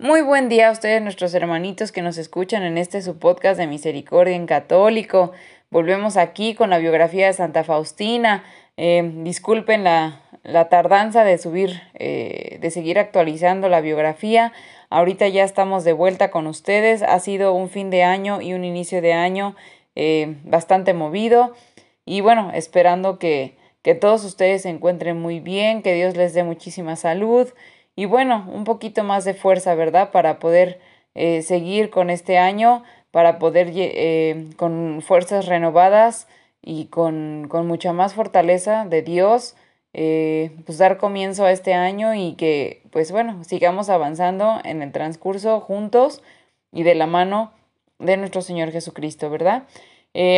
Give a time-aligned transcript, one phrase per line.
[0.00, 3.66] Muy buen día a ustedes, nuestros hermanitos que nos escuchan en este su podcast de
[3.66, 5.32] Misericordia en Católico.
[5.68, 8.42] Volvemos aquí con la biografía de Santa Faustina.
[8.78, 10.22] Eh, disculpen la,
[10.70, 14.54] tardanza de subir, eh, de seguir actualizando la biografía.
[14.88, 17.02] Ahorita ya estamos de vuelta con ustedes.
[17.02, 19.54] Ha sido un fin de año y un inicio de año
[19.96, 21.52] eh, bastante movido.
[22.06, 26.42] Y bueno, esperando que, que todos ustedes se encuentren muy bien, que Dios les dé
[26.42, 27.52] muchísima salud
[28.00, 30.10] y bueno, un poquito más de fuerza, ¿verdad?
[30.10, 30.80] Para poder
[31.14, 36.26] eh, seguir con este año, para poder eh, con fuerzas renovadas
[36.62, 39.54] y con, con, mucha más fortaleza de Dios,
[39.92, 44.92] eh, pues dar comienzo a este año y que, pues bueno, sigamos avanzando en el
[44.92, 46.22] transcurso juntos
[46.72, 47.52] y de la mano
[47.98, 49.64] de nuestro Señor Jesucristo, ¿verdad?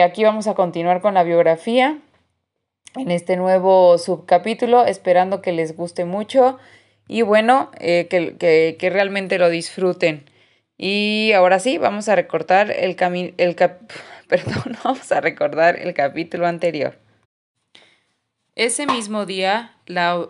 [0.05, 2.01] aquí vamos a continuar con la biografía
[2.97, 6.59] en este nuevo subcapítulo, esperando que les guste mucho
[7.09, 10.25] y bueno, eh, que, que, que, realmente lo disfruten.
[10.79, 12.97] Y ahora sí, vamos a recortar el,
[13.39, 13.57] el
[14.29, 16.99] perdón, vamos a recordar el capítulo anterior.
[18.55, 20.29] Ese mismo día, la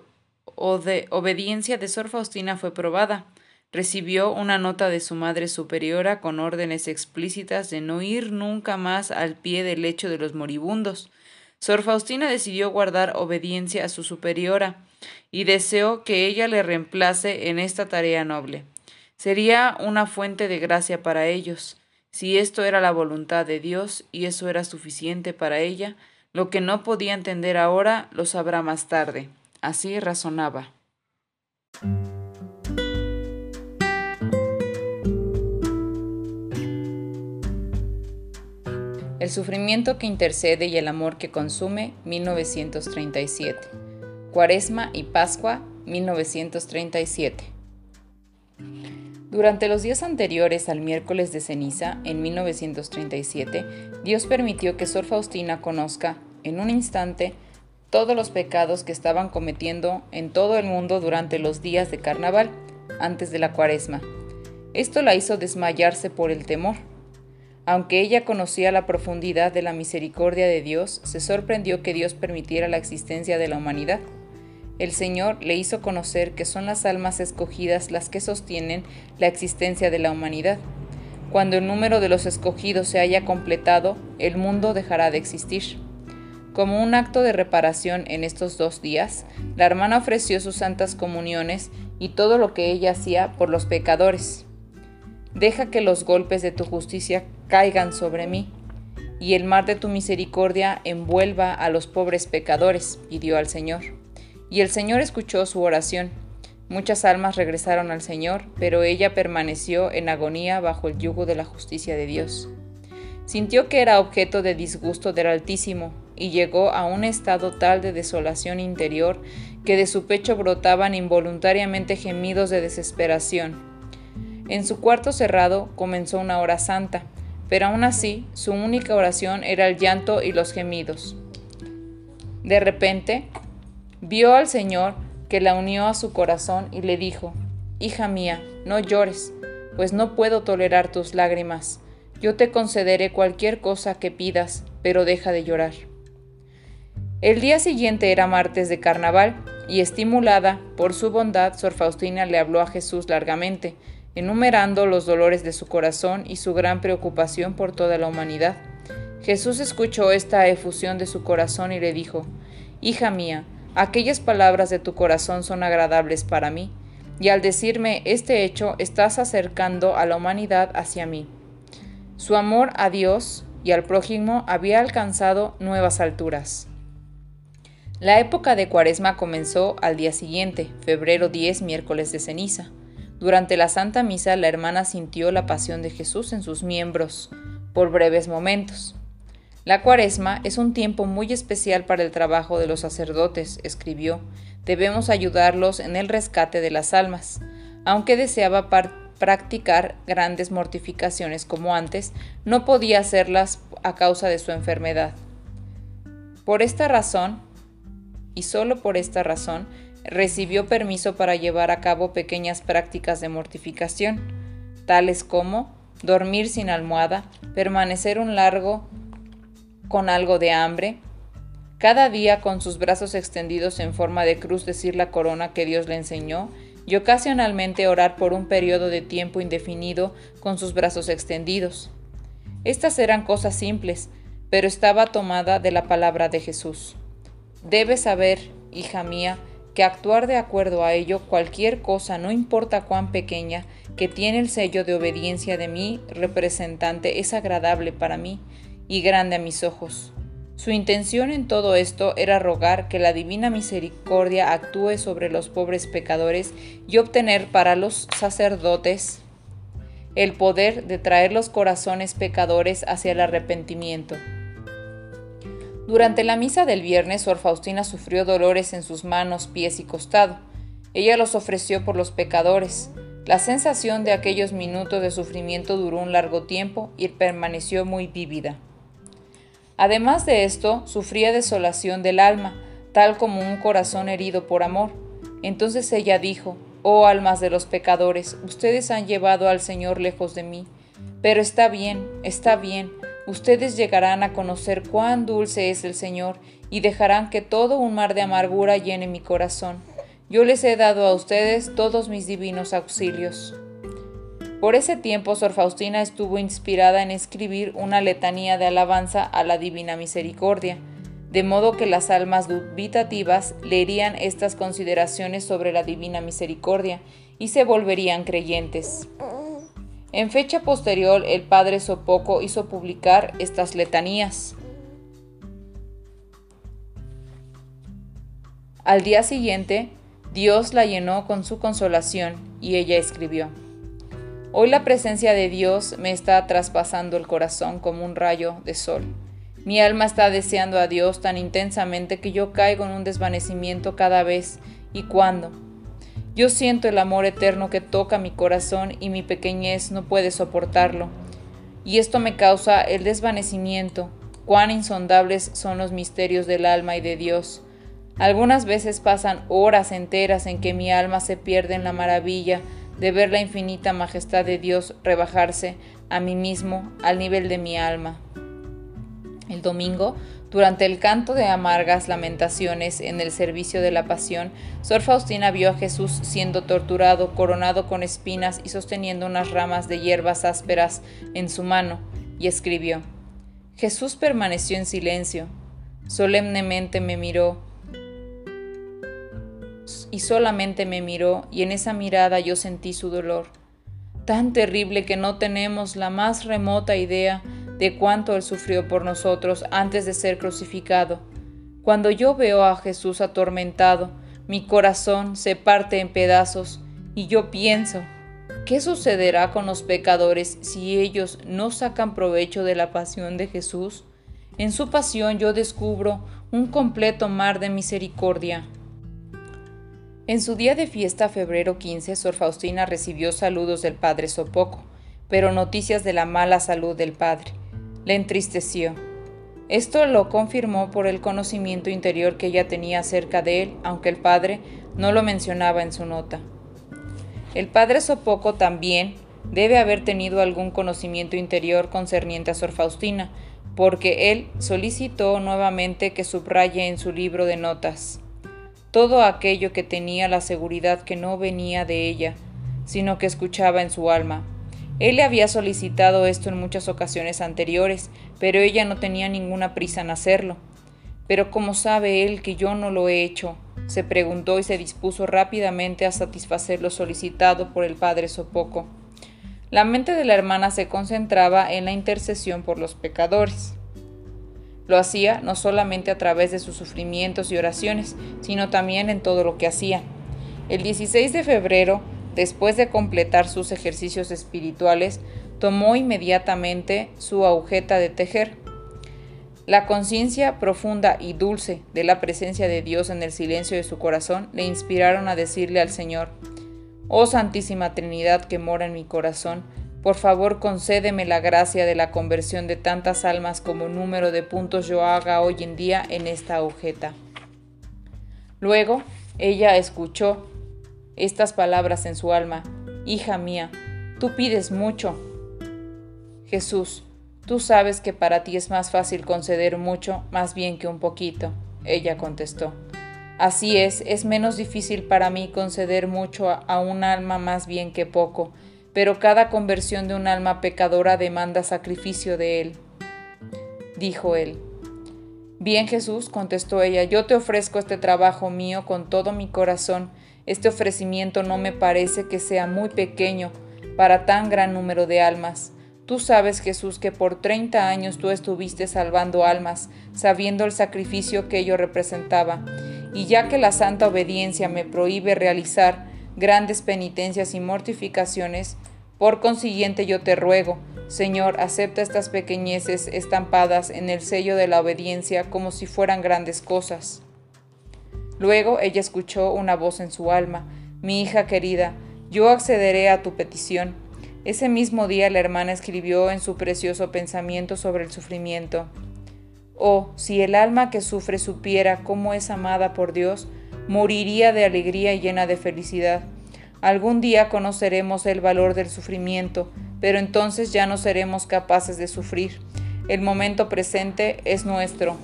[0.54, 3.26] obediencia de Sor Faustina fue probada.
[3.72, 9.10] Recibió una nota de su madre superiora con órdenes explícitas de no ir nunca más
[9.10, 11.10] al pie del lecho de los moribundos.
[11.58, 14.84] Sor Faustina decidió guardar obediencia a su superiora
[15.30, 18.64] y deseó que ella le reemplace en esta tarea noble.
[19.16, 21.78] Sería una fuente de gracia para ellos.
[22.10, 25.96] Si esto era la voluntad de Dios y eso era suficiente para ella,
[26.32, 29.28] lo que no podía entender ahora lo sabrá más tarde.
[29.60, 30.72] Así razonaba.
[39.22, 43.81] El sufrimiento que intercede y el amor que consume, 1937.
[44.32, 47.44] Cuaresma y Pascua 1937.
[49.30, 53.66] Durante los días anteriores al miércoles de ceniza, en 1937,
[54.04, 57.34] Dios permitió que Sor Faustina conozca, en un instante,
[57.90, 62.48] todos los pecados que estaban cometiendo en todo el mundo durante los días de carnaval,
[63.00, 64.00] antes de la cuaresma.
[64.72, 66.76] Esto la hizo desmayarse por el temor.
[67.66, 72.66] Aunque ella conocía la profundidad de la misericordia de Dios, se sorprendió que Dios permitiera
[72.68, 74.00] la existencia de la humanidad
[74.82, 78.82] el Señor le hizo conocer que son las almas escogidas las que sostienen
[79.16, 80.58] la existencia de la humanidad.
[81.30, 85.78] Cuando el número de los escogidos se haya completado, el mundo dejará de existir.
[86.52, 89.24] Como un acto de reparación en estos dos días,
[89.56, 94.46] la hermana ofreció sus santas comuniones y todo lo que ella hacía por los pecadores.
[95.32, 98.50] Deja que los golpes de tu justicia caigan sobre mí,
[99.20, 104.01] y el mar de tu misericordia envuelva a los pobres pecadores, pidió al Señor.
[104.52, 106.10] Y el Señor escuchó su oración.
[106.68, 111.46] Muchas almas regresaron al Señor, pero ella permaneció en agonía bajo el yugo de la
[111.46, 112.50] justicia de Dios.
[113.24, 117.94] Sintió que era objeto de disgusto del Altísimo, y llegó a un estado tal de
[117.94, 119.22] desolación interior
[119.64, 123.56] que de su pecho brotaban involuntariamente gemidos de desesperación.
[124.50, 127.04] En su cuarto cerrado comenzó una hora santa,
[127.48, 131.16] pero aún así su única oración era el llanto y los gemidos.
[132.44, 133.30] De repente,
[134.04, 134.94] Vio al Señor
[135.28, 137.34] que la unió a su corazón y le dijo,
[137.78, 139.32] Hija mía, no llores,
[139.76, 141.78] pues no puedo tolerar tus lágrimas.
[142.20, 145.72] Yo te concederé cualquier cosa que pidas, pero deja de llorar.
[147.20, 149.36] El día siguiente era martes de carnaval,
[149.68, 153.76] y estimulada por su bondad, Sor Faustina le habló a Jesús largamente,
[154.16, 158.56] enumerando los dolores de su corazón y su gran preocupación por toda la humanidad.
[159.22, 162.26] Jesús escuchó esta efusión de su corazón y le dijo,
[162.80, 163.44] Hija mía,
[163.74, 166.70] Aquellas palabras de tu corazón son agradables para mí,
[167.18, 171.26] y al decirme este hecho estás acercando a la humanidad hacia mí.
[172.16, 176.68] Su amor a Dios y al prójimo había alcanzado nuevas alturas.
[178.00, 182.70] La época de Cuaresma comenzó al día siguiente, febrero 10, miércoles de ceniza.
[183.20, 187.30] Durante la Santa Misa la hermana sintió la pasión de Jesús en sus miembros,
[187.72, 188.96] por breves momentos.
[189.64, 194.20] La cuaresma es un tiempo muy especial para el trabajo de los sacerdotes, escribió.
[194.64, 197.40] Debemos ayudarlos en el rescate de las almas.
[197.84, 198.70] aunque deseaba
[199.18, 202.12] practicar grandes mortificaciones como antes,
[202.44, 205.14] no podía hacerlas a causa de su enfermedad.
[206.44, 207.40] Por esta razón,
[208.36, 209.66] y solo por esta razón,
[210.04, 214.20] recibió permiso para llevar a cabo pequeñas prácticas de mortificación,
[214.86, 217.24] tales como dormir sin almohada,
[217.54, 218.88] permanecer un largo
[219.88, 220.98] con algo de hambre,
[221.82, 225.88] cada día con sus brazos extendidos en forma de cruz decir la corona que Dios
[225.88, 226.48] le enseñó
[226.86, 231.90] y ocasionalmente orar por un periodo de tiempo indefinido con sus brazos extendidos.
[232.62, 234.10] Estas eran cosas simples,
[234.48, 236.94] pero estaba tomada de la palabra de Jesús.
[237.64, 238.38] Debes saber,
[238.70, 239.38] hija mía,
[239.74, 243.64] que actuar de acuerdo a ello cualquier cosa, no importa cuán pequeña,
[243.96, 248.38] que tiene el sello de obediencia de mi representante, es agradable para mí
[248.88, 250.12] y grande a mis ojos.
[250.56, 255.86] Su intención en todo esto era rogar que la divina misericordia actúe sobre los pobres
[255.86, 256.52] pecadores
[256.86, 259.22] y obtener para los sacerdotes
[260.14, 264.14] el poder de traer los corazones pecadores hacia el arrepentimiento.
[265.88, 270.38] Durante la misa del viernes, Sor Faustina sufrió dolores en sus manos, pies y costado.
[270.94, 272.90] Ella los ofreció por los pecadores.
[273.26, 278.58] La sensación de aquellos minutos de sufrimiento duró un largo tiempo y permaneció muy vívida.
[279.82, 282.54] Además de esto, sufría desolación del alma,
[282.92, 284.92] tal como un corazón herido por amor.
[285.42, 290.44] Entonces ella dijo, Oh almas de los pecadores, ustedes han llevado al Señor lejos de
[290.44, 290.68] mí.
[291.20, 292.92] Pero está bien, está bien,
[293.26, 296.36] ustedes llegarán a conocer cuán dulce es el Señor
[296.70, 299.82] y dejarán que todo un mar de amargura llene mi corazón.
[300.30, 303.56] Yo les he dado a ustedes todos mis divinos auxilios.
[304.62, 309.58] Por ese tiempo, Sor Faustina estuvo inspirada en escribir una letanía de alabanza a la
[309.58, 310.78] Divina Misericordia,
[311.32, 317.00] de modo que las almas dubitativas leerían estas consideraciones sobre la Divina Misericordia
[317.40, 319.08] y se volverían creyentes.
[320.12, 324.54] En fecha posterior, el padre Sopoco hizo publicar estas letanías.
[328.84, 329.88] Al día siguiente,
[330.32, 333.50] Dios la llenó con su consolación y ella escribió.
[334.54, 339.02] Hoy la presencia de Dios me está traspasando el corazón como un rayo de sol.
[339.64, 344.24] Mi alma está deseando a Dios tan intensamente que yo caigo en un desvanecimiento cada
[344.24, 344.58] vez
[344.92, 345.52] y cuando.
[346.34, 351.08] Yo siento el amor eterno que toca mi corazón y mi pequeñez no puede soportarlo.
[351.86, 354.10] Y esto me causa el desvanecimiento.
[354.44, 357.62] Cuán insondables son los misterios del alma y de Dios.
[358.18, 362.60] Algunas veces pasan horas enteras en que mi alma se pierde en la maravilla
[363.02, 365.74] de ver la infinita majestad de Dios rebajarse
[366.08, 368.20] a mí mismo al nivel de mi alma.
[369.48, 370.14] El domingo,
[370.52, 374.52] durante el canto de amargas lamentaciones en el servicio de la pasión,
[374.82, 379.98] Sor Faustina vio a Jesús siendo torturado, coronado con espinas y sosteniendo unas ramas de
[379.98, 381.02] hierbas ásperas
[381.34, 381.98] en su mano,
[382.38, 383.02] y escribió,
[383.76, 385.48] Jesús permaneció en silencio,
[386.06, 387.64] solemnemente me miró,
[390.10, 393.46] y solamente me miró y en esa mirada yo sentí su dolor,
[394.24, 397.42] tan terrible que no tenemos la más remota idea
[397.78, 401.20] de cuánto él sufrió por nosotros antes de ser crucificado.
[401.82, 404.10] Cuando yo veo a Jesús atormentado,
[404.46, 406.80] mi corazón se parte en pedazos
[407.14, 408.02] y yo pienso,
[408.66, 414.04] ¿qué sucederá con los pecadores si ellos no sacan provecho de la pasión de Jesús?
[414.58, 418.68] En su pasión yo descubro un completo mar de misericordia.
[420.28, 424.84] En su día de fiesta, febrero 15, Sor Faustina recibió saludos del padre Sopoco,
[425.28, 427.50] pero noticias de la mala salud del padre.
[428.04, 428.94] Le entristeció.
[429.68, 434.16] Esto lo confirmó por el conocimiento interior que ella tenía acerca de él, aunque el
[434.16, 434.60] padre
[434.96, 436.38] no lo mencionaba en su nota.
[437.54, 439.16] El padre Sopoco también
[439.50, 443.32] debe haber tenido algún conocimiento interior concerniente a Sor Faustina,
[443.74, 448.20] porque él solicitó nuevamente que subraye en su libro de notas
[448.92, 452.34] todo aquello que tenía la seguridad que no venía de ella,
[452.84, 454.44] sino que escuchaba en su alma.
[454.98, 460.02] Él le había solicitado esto en muchas ocasiones anteriores, pero ella no tenía ninguna prisa
[460.02, 460.58] en hacerlo.
[461.26, 463.56] Pero ¿cómo sabe él que yo no lo he hecho?
[463.86, 468.86] se preguntó y se dispuso rápidamente a satisfacer lo solicitado por el padre Sopoco.
[469.70, 473.74] La mente de la hermana se concentraba en la intercesión por los pecadores.
[474.92, 479.42] Lo hacía no solamente a través de sus sufrimientos y oraciones, sino también en todo
[479.42, 480.02] lo que hacía.
[480.68, 482.02] El 16 de febrero,
[482.34, 485.20] después de completar sus ejercicios espirituales,
[485.58, 488.58] tomó inmediatamente su agujeta de tejer.
[489.64, 493.96] La conciencia profunda y dulce de la presencia de Dios en el silencio de su
[493.96, 496.28] corazón le inspiraron a decirle al Señor,
[497.08, 499.64] Oh Santísima Trinidad que mora en mi corazón,
[500.02, 504.88] por favor concédeme la gracia de la conversión de tantas almas como número de puntos
[504.88, 507.14] yo haga hoy en día en esta agujeta.
[508.58, 509.02] Luego
[509.38, 510.46] ella escuchó
[511.16, 512.62] estas palabras en su alma,
[513.04, 513.70] Hija mía,
[514.18, 515.16] tú pides mucho.
[516.46, 517.04] Jesús,
[517.46, 521.52] tú sabes que para ti es más fácil conceder mucho más bien que un poquito.
[521.84, 522.72] Ella contestó.
[523.38, 528.06] Así es, es menos difícil para mí conceder mucho a un alma más bien que
[528.06, 528.52] poco,
[528.92, 532.76] pero cada conversión de un alma pecadora demanda sacrificio de él.
[533.96, 534.58] Dijo él.
[535.58, 540.10] Bien Jesús, contestó ella, yo te ofrezco este trabajo mío con todo mi corazón.
[540.44, 543.52] Este ofrecimiento no me parece que sea muy pequeño
[543.96, 545.72] para tan gran número de almas.
[546.04, 551.60] Tú sabes, Jesús, que por treinta años tú estuviste salvando almas, sabiendo el sacrificio que
[551.60, 552.64] ello representaba,
[553.14, 558.76] y ya que la santa obediencia me prohíbe realizar grandes penitencias y mortificaciones,
[559.18, 560.78] por consiguiente yo te ruego,
[561.12, 566.62] Señor, acepta estas pequeñeces estampadas en el sello de la obediencia como si fueran grandes
[566.62, 567.22] cosas.
[568.38, 570.66] Luego ella escuchó una voz en su alma,
[571.02, 571.94] Mi hija querida,
[572.30, 573.94] yo accederé a tu petición.
[574.44, 578.86] Ese mismo día la hermana escribió en su precioso pensamiento sobre el sufrimiento.
[579.76, 583.48] Oh, si el alma que sufre supiera cómo es amada por Dios,
[583.92, 586.22] moriría de alegría y llena de felicidad.
[586.80, 589.70] Algún día conoceremos el valor del sufrimiento,
[590.00, 592.58] pero entonces ya no seremos capaces de sufrir.
[593.08, 595.18] El momento presente es nuestro.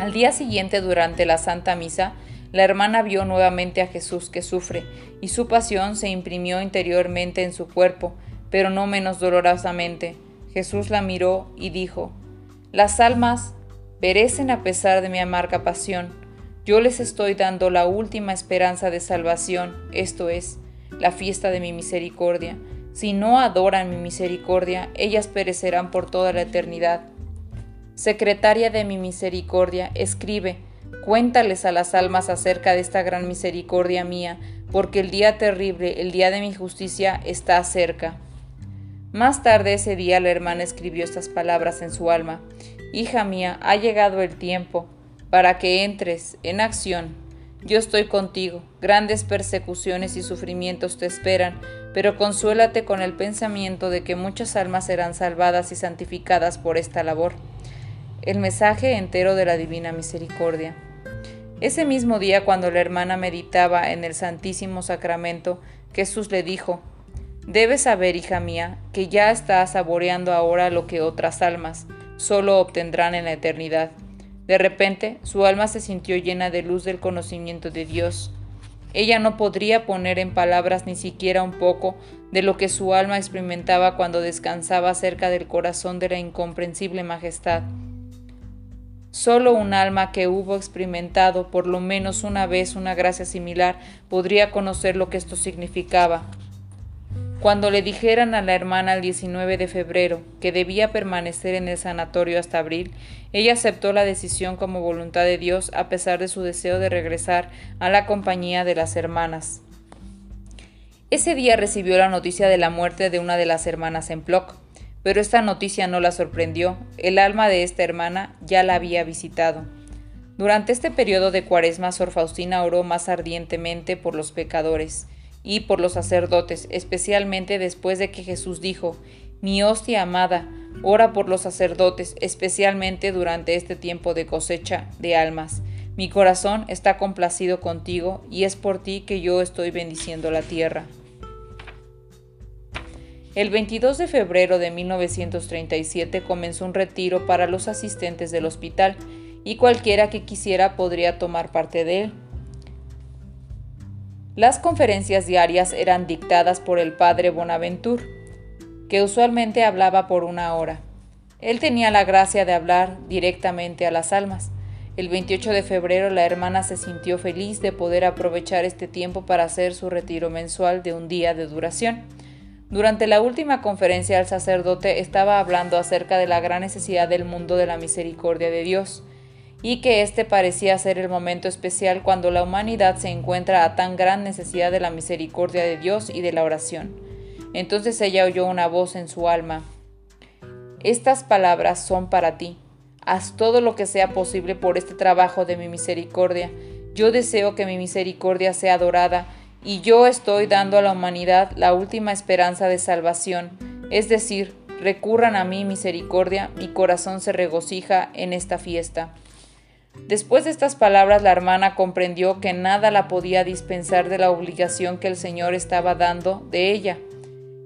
[0.00, 2.14] Al día siguiente, durante la Santa Misa,
[2.52, 4.84] la hermana vio nuevamente a Jesús que sufre,
[5.20, 8.14] y su pasión se imprimió interiormente en su cuerpo,
[8.48, 10.16] pero no menos dolorosamente.
[10.54, 12.12] Jesús la miró y dijo,
[12.72, 13.52] Las almas
[14.00, 16.27] perecen a pesar de mi amarga pasión.
[16.68, 20.58] Yo les estoy dando la última esperanza de salvación, esto es,
[20.90, 22.58] la fiesta de mi misericordia.
[22.92, 27.06] Si no adoran mi misericordia, ellas perecerán por toda la eternidad.
[27.94, 30.58] Secretaria de mi misericordia, escribe,
[31.06, 34.38] cuéntales a las almas acerca de esta gran misericordia mía,
[34.70, 38.18] porque el día terrible, el día de mi justicia, está cerca.
[39.10, 42.42] Más tarde ese día la hermana escribió estas palabras en su alma.
[42.92, 44.86] Hija mía, ha llegado el tiempo
[45.30, 47.14] para que entres en acción.
[47.62, 51.60] Yo estoy contigo, grandes persecuciones y sufrimientos te esperan,
[51.92, 57.02] pero consuélate con el pensamiento de que muchas almas serán salvadas y santificadas por esta
[57.02, 57.34] labor
[58.22, 60.74] el mensaje entero de la Divina Misericordia.
[61.62, 65.62] Ese mismo día, cuando la hermana meditaba en el Santísimo Sacramento,
[65.94, 66.82] Jesús le dijo,
[67.46, 71.86] Debes saber, hija mía, que ya estás saboreando ahora lo que otras almas
[72.18, 73.92] solo obtendrán en la eternidad.
[74.48, 78.32] De repente, su alma se sintió llena de luz del conocimiento de Dios.
[78.94, 81.96] Ella no podría poner en palabras ni siquiera un poco
[82.32, 87.62] de lo que su alma experimentaba cuando descansaba cerca del corazón de la incomprensible majestad.
[89.10, 93.78] Solo un alma que hubo experimentado por lo menos una vez una gracia similar
[94.08, 96.22] podría conocer lo que esto significaba.
[97.40, 101.78] Cuando le dijeran a la hermana el 19 de febrero que debía permanecer en el
[101.78, 102.90] sanatorio hasta abril,
[103.32, 107.50] ella aceptó la decisión como voluntad de Dios a pesar de su deseo de regresar
[107.78, 109.60] a la compañía de las hermanas.
[111.10, 114.56] Ese día recibió la noticia de la muerte de una de las hermanas en Ploc.
[115.04, 119.64] Pero esta noticia no la sorprendió, el alma de esta hermana ya la había visitado.
[120.38, 125.06] Durante este periodo de cuaresma, Sor Faustina oró más ardientemente por los pecadores
[125.42, 128.96] y por los sacerdotes, especialmente después de que Jesús dijo,
[129.40, 130.48] Mi hostia amada,
[130.82, 135.62] ora por los sacerdotes, especialmente durante este tiempo de cosecha de almas.
[135.96, 140.86] Mi corazón está complacido contigo y es por ti que yo estoy bendiciendo la tierra.
[143.34, 148.96] El 22 de febrero de 1937 comenzó un retiro para los asistentes del hospital
[149.44, 152.12] y cualquiera que quisiera podría tomar parte de él.
[154.38, 158.04] Las conferencias diarias eran dictadas por el padre Bonaventure,
[158.88, 160.78] que usualmente hablaba por una hora.
[161.40, 164.52] Él tenía la gracia de hablar directamente a las almas.
[164.96, 169.42] El 28 de febrero la hermana se sintió feliz de poder aprovechar este tiempo para
[169.42, 172.04] hacer su retiro mensual de un día de duración.
[172.70, 177.56] Durante la última conferencia el sacerdote estaba hablando acerca de la gran necesidad del mundo
[177.56, 179.02] de la misericordia de Dios,
[179.62, 183.96] y que este parecía ser el momento especial cuando la humanidad se encuentra a tan
[183.96, 186.94] gran necesidad de la misericordia de Dios y de la oración.
[187.54, 189.64] Entonces ella oyó una voz en su alma.
[190.80, 192.56] Estas palabras son para ti.
[193.04, 196.50] Haz todo lo que sea posible por este trabajo de mi misericordia.
[196.94, 199.26] Yo deseo que mi misericordia sea adorada
[199.64, 203.50] y yo estoy dando a la humanidad la última esperanza de salvación,
[203.90, 209.14] es decir, recurran a mí misericordia, mi corazón se regocija en esta fiesta.
[210.06, 214.98] Después de estas palabras la hermana comprendió que nada la podía dispensar de la obligación
[214.98, 216.98] que el Señor estaba dando de ella.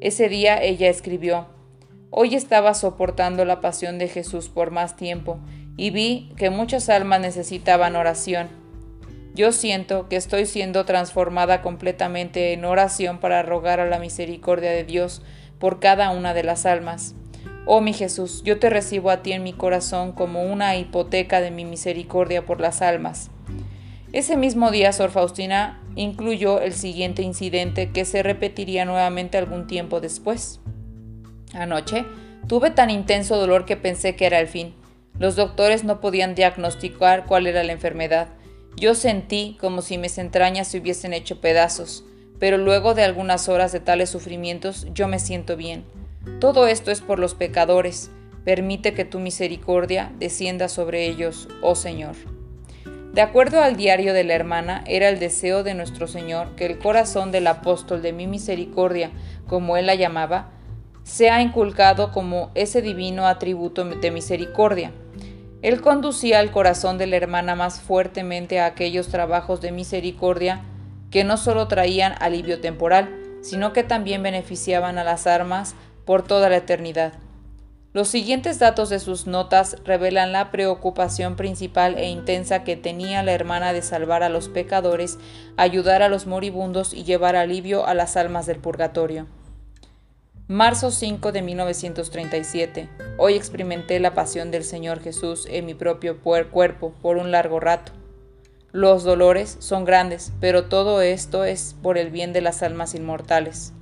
[0.01, 1.47] Ese día ella escribió,
[2.11, 5.39] Hoy estaba soportando la pasión de Jesús por más tiempo
[5.79, 8.49] y vi que muchas almas necesitaban oración.
[9.35, 14.85] Yo siento que estoy siendo transformada completamente en oración para rogar a la misericordia de
[14.85, 15.23] Dios
[15.59, 17.15] por cada una de las almas.
[17.65, 21.53] Oh mi Jesús, yo te recibo a ti en mi corazón como una hipoteca de
[21.53, 23.31] mi misericordia por las almas.
[24.13, 30.01] Ese mismo día, Sor Faustina incluyó el siguiente incidente que se repetiría nuevamente algún tiempo
[30.01, 30.61] después.
[31.55, 32.05] Anoche
[32.49, 34.75] tuve tan intenso dolor que pensé que era el fin.
[35.19, 38.29] Los doctores no podían diagnosticar cuál era la enfermedad.
[38.77, 42.05] Yo sentí como si mis entrañas se hubiesen hecho pedazos,
[42.41, 45.85] pero luego de algunas horas de tales sufrimientos yo me siento bien.
[46.41, 48.11] Todo esto es por los pecadores.
[48.45, 52.17] Permite que tu misericordia descienda sobre ellos, oh Señor.
[53.13, 56.79] De acuerdo al diario de la hermana, era el deseo de nuestro Señor que el
[56.79, 59.11] corazón del apóstol de mi misericordia,
[59.47, 60.51] como él la llamaba,
[61.03, 64.93] sea inculcado como ese divino atributo de misericordia.
[65.61, 70.63] Él conducía al corazón de la hermana más fuertemente a aquellos trabajos de misericordia
[71.11, 76.49] que no solo traían alivio temporal, sino que también beneficiaban a las armas por toda
[76.49, 77.15] la eternidad.
[77.95, 83.33] Los siguientes datos de sus notas revelan la preocupación principal e intensa que tenía la
[83.33, 85.19] hermana de salvar a los pecadores,
[85.59, 89.27] ayudar a los moribundos y llevar alivio a las almas del purgatorio.
[90.49, 92.89] Marzo 5 de 1937.
[93.19, 97.93] Hoy experimenté la pasión del Señor Jesús en mi propio cuerpo por un largo rato.
[98.73, 103.75] Los dolores son grandes, pero todo esto es por el bien de las almas inmortales.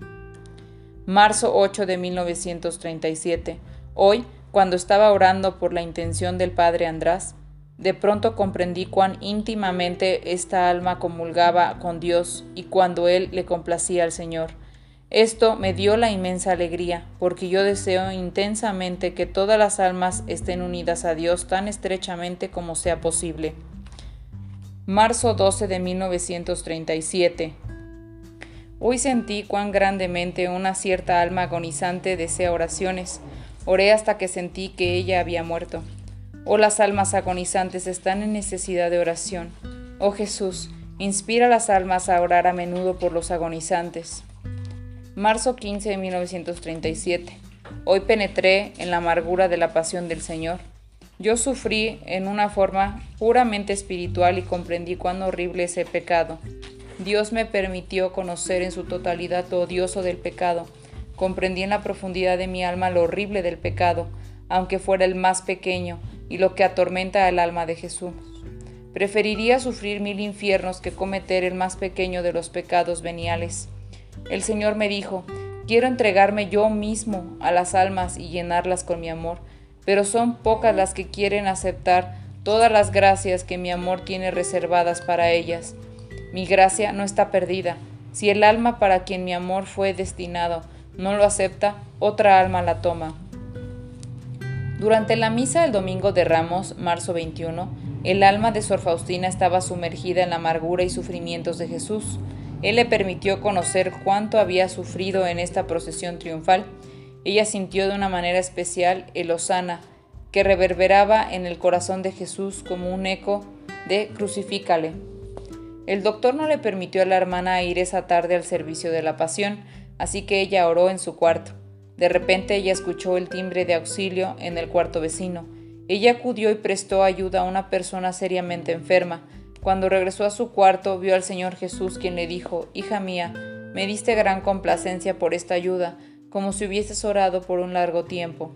[1.10, 3.58] Marzo 8 de 1937.
[3.94, 7.34] Hoy, cuando estaba orando por la intención del Padre András,
[7.78, 14.04] de pronto comprendí cuán íntimamente esta alma comulgaba con Dios y cuando Él le complacía
[14.04, 14.50] al Señor.
[15.10, 20.62] Esto me dio la inmensa alegría, porque yo deseo intensamente que todas las almas estén
[20.62, 23.54] unidas a Dios tan estrechamente como sea posible.
[24.86, 27.54] Marzo 12 de 1937.
[28.82, 33.20] Hoy sentí cuán grandemente una cierta alma agonizante desea oraciones.
[33.66, 35.82] Oré hasta que sentí que ella había muerto.
[36.46, 39.50] Oh, las almas agonizantes están en necesidad de oración.
[39.98, 44.24] Oh Jesús, inspira a las almas a orar a menudo por los agonizantes.
[45.14, 47.36] Marzo 15 de 1937.
[47.84, 50.58] Hoy penetré en la amargura de la pasión del Señor.
[51.18, 56.38] Yo sufrí en una forma puramente espiritual y comprendí cuán horrible es el pecado.
[57.04, 60.66] Dios me permitió conocer en su totalidad lo odioso del pecado.
[61.16, 64.08] Comprendí en la profundidad de mi alma lo horrible del pecado,
[64.50, 68.12] aunque fuera el más pequeño, y lo que atormenta al alma de Jesús.
[68.92, 73.68] Preferiría sufrir mil infiernos que cometer el más pequeño de los pecados veniales.
[74.30, 75.24] El Señor me dijo,
[75.66, 79.38] quiero entregarme yo mismo a las almas y llenarlas con mi amor,
[79.86, 85.00] pero son pocas las que quieren aceptar todas las gracias que mi amor tiene reservadas
[85.00, 85.74] para ellas.
[86.32, 87.76] Mi gracia no está perdida.
[88.12, 90.62] Si el alma para quien mi amor fue destinado
[90.96, 93.14] no lo acepta, otra alma la toma.
[94.78, 97.68] Durante la misa del domingo de Ramos, marzo 21,
[98.04, 102.18] el alma de Sor Faustina estaba sumergida en la amargura y sufrimientos de Jesús.
[102.62, 106.64] Él le permitió conocer cuánto había sufrido en esta procesión triunfal.
[107.24, 109.80] Ella sintió de una manera especial el osana,
[110.32, 113.44] que reverberaba en el corazón de Jesús como un eco
[113.88, 114.92] de crucifícale.
[115.86, 119.16] El doctor no le permitió a la hermana ir esa tarde al servicio de la
[119.16, 119.60] pasión,
[119.98, 121.52] así que ella oró en su cuarto.
[121.96, 125.46] De repente ella escuchó el timbre de auxilio en el cuarto vecino.
[125.88, 129.26] Ella acudió y prestó ayuda a una persona seriamente enferma,
[129.62, 133.34] cuando regresó a su cuarto, vio al Señor Jesús, quien le dijo, Hija mía,
[133.74, 135.98] me diste gran complacencia por esta ayuda,
[136.30, 138.52] como si hubieses orado por un largo tiempo.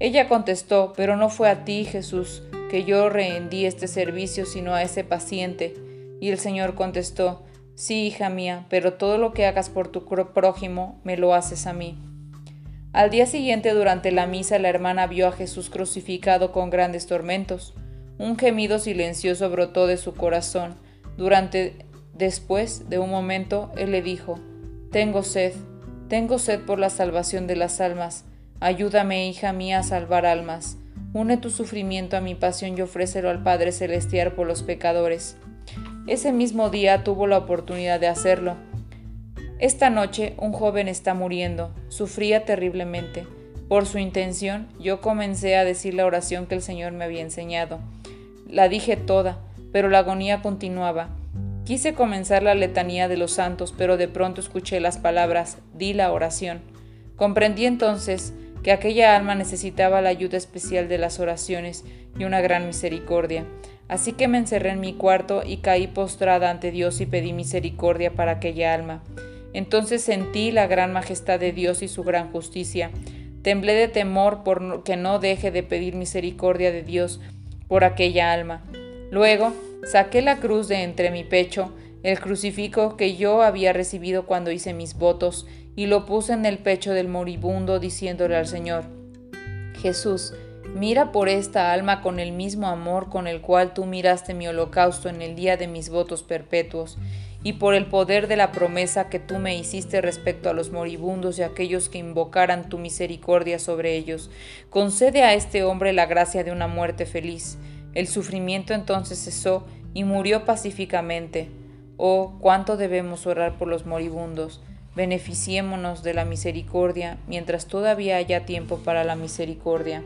[0.00, 4.82] Ella contestó, pero no fue a ti, Jesús, que yo rendí este servicio, sino a
[4.82, 5.74] ese paciente.
[6.22, 7.42] Y el Señor contestó,
[7.74, 11.72] Sí, hija mía, pero todo lo que hagas por tu prójimo, me lo haces a
[11.72, 11.98] mí.
[12.92, 17.74] Al día siguiente, durante la misa, la hermana vio a Jesús crucificado con grandes tormentos.
[18.18, 20.76] Un gemido silencioso brotó de su corazón.
[21.16, 21.74] Durante
[22.14, 24.38] después de un momento, él le dijo,
[24.92, 25.54] Tengo sed,
[26.08, 28.26] tengo sed por la salvación de las almas.
[28.60, 30.76] Ayúdame, hija mía, a salvar almas.
[31.14, 35.36] Une tu sufrimiento a mi pasión y ofrécelo al Padre Celestial por los pecadores.
[36.06, 38.56] Ese mismo día tuvo la oportunidad de hacerlo.
[39.60, 43.24] Esta noche un joven está muriendo, sufría terriblemente.
[43.68, 47.78] Por su intención, yo comencé a decir la oración que el Señor me había enseñado.
[48.48, 49.38] La dije toda,
[49.70, 51.10] pero la agonía continuaba.
[51.64, 56.12] Quise comenzar la letanía de los santos, pero de pronto escuché las palabras, di la
[56.12, 56.60] oración.
[57.14, 58.34] Comprendí entonces
[58.64, 61.84] que aquella alma necesitaba la ayuda especial de las oraciones
[62.18, 63.46] y una gran misericordia.
[63.92, 68.10] Así que me encerré en mi cuarto y caí postrada ante Dios y pedí misericordia
[68.10, 69.02] para aquella alma.
[69.52, 72.90] Entonces sentí la gran majestad de Dios y su gran justicia.
[73.42, 77.20] Temblé de temor por que no deje de pedir misericordia de Dios
[77.68, 78.62] por aquella alma.
[79.10, 79.52] Luego
[79.84, 81.70] saqué la cruz de entre mi pecho,
[82.02, 86.56] el crucifijo que yo había recibido cuando hice mis votos, y lo puse en el
[86.56, 88.84] pecho del moribundo, diciéndole al Señor,
[89.82, 90.32] Jesús,
[90.74, 95.08] mira por esta alma con el mismo amor con el cual tú miraste mi holocausto
[95.08, 96.98] en el día de mis votos perpetuos,
[97.44, 101.38] y por el poder de la promesa que tú me hiciste respecto a los moribundos
[101.38, 104.30] y aquellos que invocaran tu misericordia sobre ellos.
[104.70, 107.58] Concede a este hombre la gracia de una muerte feliz.
[107.94, 111.48] El sufrimiento entonces cesó y murió pacíficamente.
[111.96, 114.60] Oh, cuánto debemos orar por los moribundos.
[114.94, 120.02] Beneficiémonos de la misericordia mientras todavía haya tiempo para la misericordia.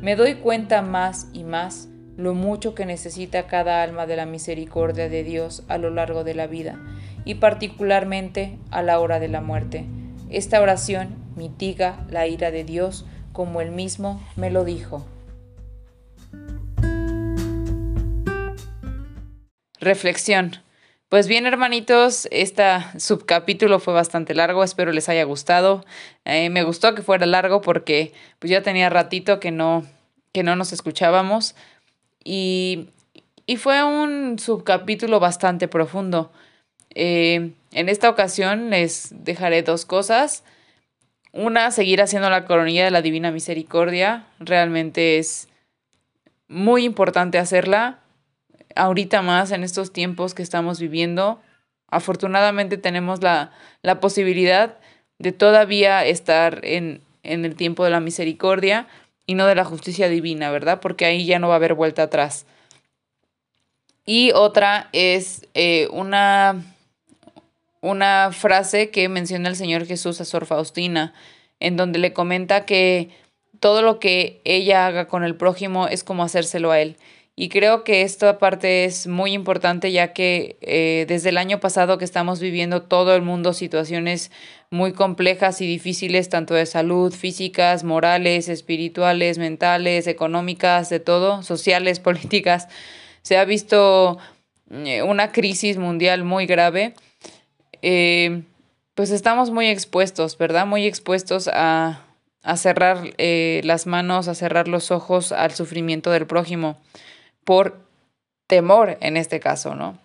[0.00, 5.08] Me doy cuenta más y más lo mucho que necesita cada alma de la misericordia
[5.08, 6.78] de Dios a lo largo de la vida,
[7.24, 9.86] y particularmente a la hora de la muerte.
[10.30, 15.06] Esta oración mitiga la ira de Dios como él mismo me lo dijo.
[19.80, 20.52] Reflexión.
[21.08, 22.64] Pues bien, hermanitos, este
[22.98, 25.84] subcapítulo fue bastante largo, espero les haya gustado.
[26.24, 29.84] Eh, me gustó que fuera largo porque pues ya tenía ratito que no,
[30.32, 31.54] que no nos escuchábamos.
[32.24, 32.88] Y,
[33.58, 36.32] fue un subcapítulo bastante profundo.
[36.94, 40.42] Eh, en esta ocasión les dejaré dos cosas.
[41.32, 44.26] Una, seguir haciendo la coronilla de la Divina Misericordia.
[44.40, 45.48] Realmente es
[46.48, 48.03] muy importante hacerla.
[48.76, 51.40] Ahorita más en estos tiempos que estamos viviendo.
[51.88, 54.78] Afortunadamente tenemos la, la posibilidad
[55.18, 58.86] de todavía estar en, en el tiempo de la misericordia
[59.26, 60.80] y no de la justicia divina, ¿verdad?
[60.80, 62.46] Porque ahí ya no va a haber vuelta atrás.
[64.06, 66.62] Y otra es eh, una,
[67.80, 71.14] una frase que menciona el Señor Jesús a Sor Faustina,
[71.58, 73.08] en donde le comenta que
[73.60, 76.98] todo lo que ella haga con el prójimo es como hacérselo a él.
[77.36, 81.98] Y creo que esta parte es muy importante ya que eh, desde el año pasado
[81.98, 84.30] que estamos viviendo todo el mundo situaciones
[84.70, 91.98] muy complejas y difíciles, tanto de salud, físicas, morales, espirituales, mentales, económicas, de todo, sociales,
[92.00, 92.68] políticas,
[93.22, 94.18] se ha visto
[94.70, 96.94] eh, una crisis mundial muy grave.
[97.82, 98.42] Eh,
[98.94, 100.66] pues estamos muy expuestos, ¿verdad?
[100.66, 102.04] Muy expuestos a,
[102.44, 106.78] a cerrar las manos, a cerrar los ojos al sufrimiento del prójimo
[107.44, 107.78] por
[108.46, 109.98] temor en este caso, ¿no?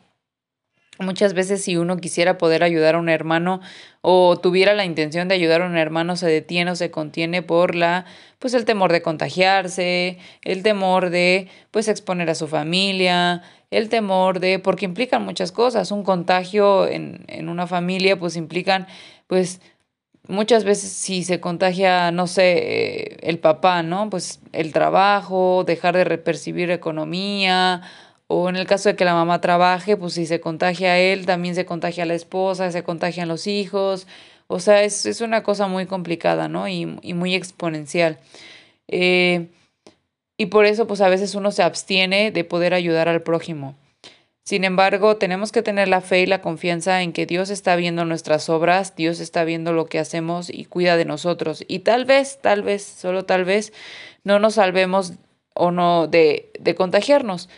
[1.01, 3.61] Muchas veces si uno quisiera poder ayudar a un hermano
[4.01, 7.73] o tuviera la intención de ayudar a un hermano se detiene o se contiene por
[7.73, 8.05] la
[8.37, 14.41] pues el temor de contagiarse, el temor de pues exponer a su familia, el temor
[14.41, 18.85] de porque implican muchas cosas, un contagio en, en una familia pues implican
[19.27, 19.61] pues
[20.29, 24.09] muchas veces si se contagia, no sé, el papá, ¿no?
[24.09, 27.81] Pues el trabajo, dejar de percibir economía,
[28.27, 31.25] o en el caso de que la mamá trabaje, pues si se contagia a él,
[31.25, 34.07] también se contagia a la esposa, se contagian los hijos.
[34.47, 36.67] O sea, es, es una cosa muy complicada, ¿no?
[36.67, 38.19] Y, y muy exponencial.
[38.87, 39.47] Eh,
[40.37, 43.75] y por eso, pues a veces uno se abstiene de poder ayudar al prójimo.
[44.43, 48.03] Sin embargo, tenemos que tener la fe y la confianza en que Dios está viendo
[48.05, 51.63] nuestras obras, Dios está viendo lo que hacemos y cuida de nosotros.
[51.67, 53.73] Y tal vez, tal vez, solo tal vez,
[54.23, 55.13] no nos salvemos
[55.53, 57.49] o no de, de contagiarnos.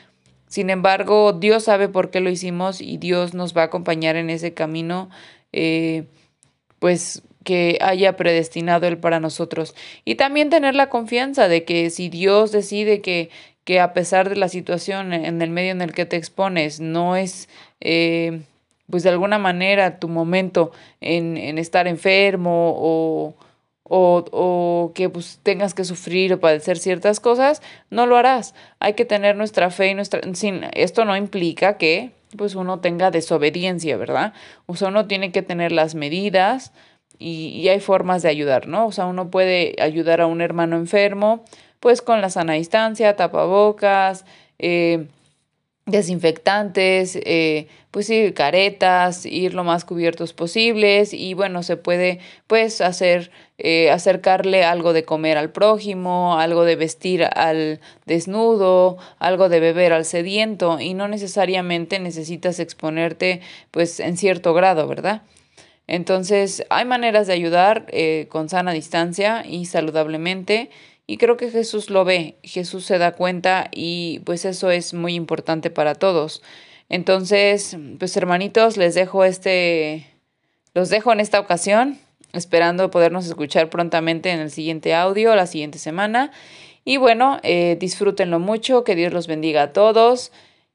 [0.48, 4.30] Sin embargo, Dios sabe por qué lo hicimos y Dios nos va a acompañar en
[4.30, 5.10] ese camino,
[5.54, 6.08] eh,
[6.80, 9.76] pues que haya predestinado Él para nosotros.
[10.04, 13.30] Y también tener la confianza de que si Dios decide que
[13.64, 17.16] que a pesar de la situación en el medio en el que te expones, no
[17.16, 17.48] es,
[17.80, 18.42] eh,
[18.90, 23.36] pues de alguna manera, tu momento en, en estar enfermo o,
[23.84, 28.56] o, o, que pues tengas que sufrir o padecer ciertas cosas, no lo harás.
[28.80, 30.22] Hay que tener nuestra fe y nuestra...
[30.34, 34.34] Sin, esto no implica que pues uno tenga desobediencia, ¿verdad?
[34.66, 36.72] O sea, uno tiene que tener las medidas
[37.20, 38.88] y, y hay formas de ayudar, ¿no?
[38.88, 41.44] O sea, uno puede ayudar a un hermano enfermo,
[41.82, 44.24] pues con la sana distancia, tapabocas,
[44.60, 45.08] eh,
[45.88, 52.82] desinfectantes, eh, pues sí, caretas, ir lo más cubiertos posibles y bueno, se puede pues
[52.82, 59.60] hacer, eh, acercarle algo de comer al prójimo, algo de vestir al desnudo, algo de
[59.60, 63.42] beber al sediento y no necesariamente necesitas exponerte
[63.72, 65.24] pues en cierto grado, ¿verdad?
[65.88, 70.70] Entonces hay maneras de ayudar eh, con sana distancia y saludablemente
[71.12, 75.16] y creo que Jesús lo ve, Jesús se da cuenta y pues eso es muy
[75.16, 76.42] importante para todos.
[76.88, 80.08] Entonces, pues hermanitos, les dejo este,
[80.74, 82.00] los dejo en esta ocasión,
[82.32, 86.32] esperando podernos escuchar prontamente en el siguiente audio, la siguiente semana.
[86.86, 90.32] Y bueno, eh, disfrútenlo mucho, que Dios los bendiga a todos.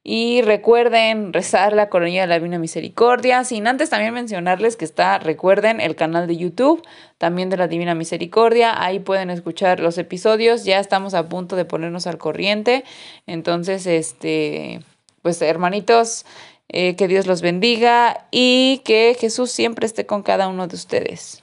[0.08, 3.42] Y recuerden rezar la coronilla de la Divina Misericordia.
[3.42, 6.80] Sin antes también mencionarles que está, recuerden, el canal de YouTube
[7.18, 8.80] también de la Divina Misericordia.
[8.80, 10.64] Ahí pueden escuchar los episodios.
[10.64, 12.84] Ya estamos a punto de ponernos al corriente.
[13.26, 14.78] Entonces, este,
[15.22, 16.24] pues hermanitos,
[16.68, 21.42] eh, que Dios los bendiga y que Jesús siempre esté con cada uno de ustedes.